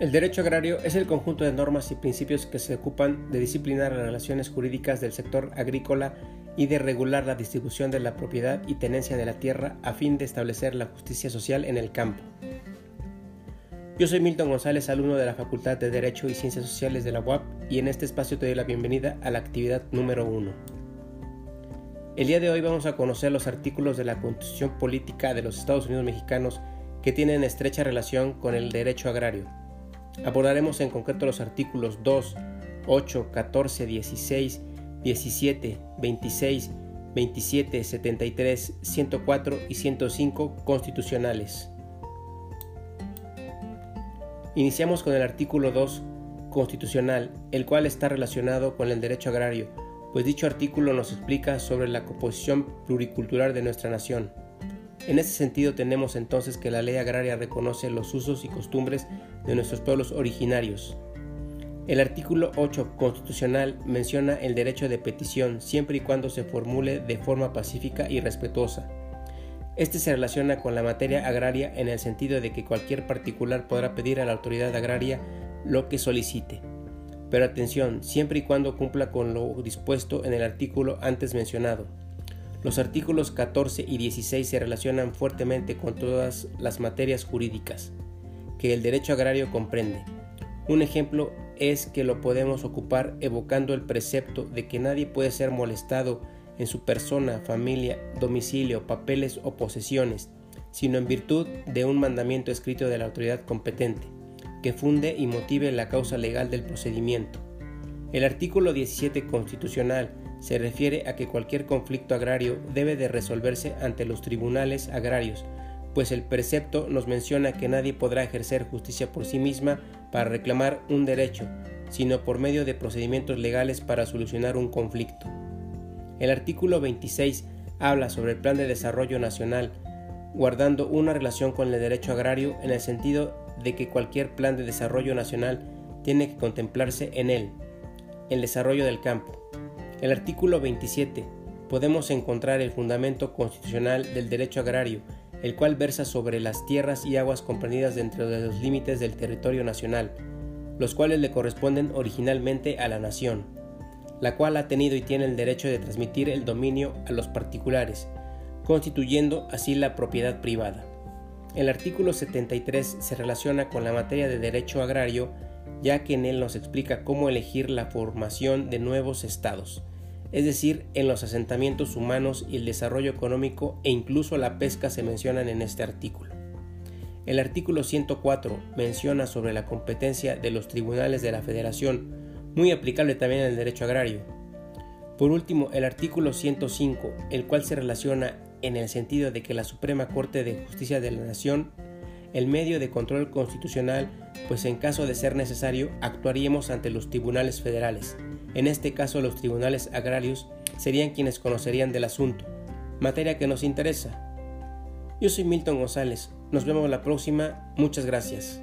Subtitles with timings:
[0.00, 3.92] El derecho agrario es el conjunto de normas y principios que se ocupan de disciplinar
[3.92, 6.14] las relaciones jurídicas del sector agrícola
[6.56, 10.18] y de regular la distribución de la propiedad y tenencia de la tierra a fin
[10.18, 12.24] de establecer la justicia social en el campo.
[13.96, 17.20] Yo soy Milton González, alumno de la Facultad de Derecho y Ciencias Sociales de la
[17.20, 20.52] UAP y en este espacio te doy la bienvenida a la actividad número 1.
[22.16, 25.56] El día de hoy vamos a conocer los artículos de la Constitución Política de los
[25.56, 26.60] Estados Unidos Mexicanos
[27.00, 29.48] que tienen estrecha relación con el derecho agrario.
[30.24, 32.36] Abordaremos en concreto los artículos 2,
[32.86, 34.62] 8, 14, 16,
[35.02, 36.70] 17, 26,
[37.14, 41.70] 27, 73, 104 y 105 constitucionales.
[44.54, 46.02] Iniciamos con el artículo 2
[46.50, 49.68] constitucional, el cual está relacionado con el derecho agrario,
[50.12, 54.30] pues dicho artículo nos explica sobre la composición pluricultural de nuestra nación.
[55.06, 59.06] En ese sentido tenemos entonces que la ley agraria reconoce los usos y costumbres
[59.46, 60.96] de nuestros pueblos originarios.
[61.86, 67.18] El artículo 8 constitucional menciona el derecho de petición siempre y cuando se formule de
[67.18, 68.88] forma pacífica y respetuosa.
[69.76, 73.94] Este se relaciona con la materia agraria en el sentido de que cualquier particular podrá
[73.94, 75.20] pedir a la autoridad agraria
[75.66, 76.62] lo que solicite.
[77.28, 81.86] Pero atención, siempre y cuando cumpla con lo dispuesto en el artículo antes mencionado.
[82.64, 87.92] Los artículos 14 y 16 se relacionan fuertemente con todas las materias jurídicas
[88.58, 90.02] que el derecho agrario comprende.
[90.66, 95.50] Un ejemplo es que lo podemos ocupar evocando el precepto de que nadie puede ser
[95.50, 96.22] molestado
[96.56, 100.30] en su persona, familia, domicilio, papeles o posesiones,
[100.70, 104.06] sino en virtud de un mandamiento escrito de la autoridad competente,
[104.62, 107.40] que funde y motive la causa legal del procedimiento.
[108.14, 110.12] El artículo 17 constitucional
[110.44, 115.42] se refiere a que cualquier conflicto agrario debe de resolverse ante los tribunales agrarios,
[115.94, 119.80] pues el precepto nos menciona que nadie podrá ejercer justicia por sí misma
[120.12, 121.48] para reclamar un derecho,
[121.88, 125.26] sino por medio de procedimientos legales para solucionar un conflicto.
[126.20, 127.46] El artículo 26
[127.78, 129.72] habla sobre el Plan de Desarrollo Nacional,
[130.34, 134.64] guardando una relación con el derecho agrario en el sentido de que cualquier plan de
[134.64, 135.62] desarrollo nacional
[136.02, 137.48] tiene que contemplarse en él,
[138.28, 139.43] el desarrollo del campo.
[140.04, 141.24] El artículo 27
[141.70, 145.00] podemos encontrar el fundamento constitucional del derecho agrario,
[145.42, 149.64] el cual versa sobre las tierras y aguas comprendidas dentro de los límites del territorio
[149.64, 150.12] nacional,
[150.78, 153.46] los cuales le corresponden originalmente a la nación,
[154.20, 158.06] la cual ha tenido y tiene el derecho de transmitir el dominio a los particulares,
[158.66, 160.84] constituyendo así la propiedad privada.
[161.54, 165.30] El artículo 73 se relaciona con la materia de derecho agrario,
[165.82, 169.82] ya que en él nos explica cómo elegir la formación de nuevos estados,
[170.34, 175.04] es decir, en los asentamientos humanos y el desarrollo económico e incluso la pesca se
[175.04, 176.34] mencionan en este artículo.
[177.24, 182.16] El artículo 104 menciona sobre la competencia de los tribunales de la Federación,
[182.56, 184.22] muy aplicable también el derecho agrario.
[185.18, 189.62] Por último, el artículo 105, el cual se relaciona en el sentido de que la
[189.62, 191.70] Suprema Corte de Justicia de la Nación,
[192.34, 194.10] el medio de control constitucional,
[194.48, 198.16] pues en caso de ser necesario actuaríamos ante los tribunales federales,
[198.54, 200.46] en este caso, los tribunales agrarios
[200.78, 202.44] serían quienes conocerían del asunto,
[203.00, 204.20] materia que nos interesa.
[205.20, 206.30] Yo soy Milton González.
[206.52, 207.72] Nos vemos la próxima.
[207.76, 208.60] Muchas gracias.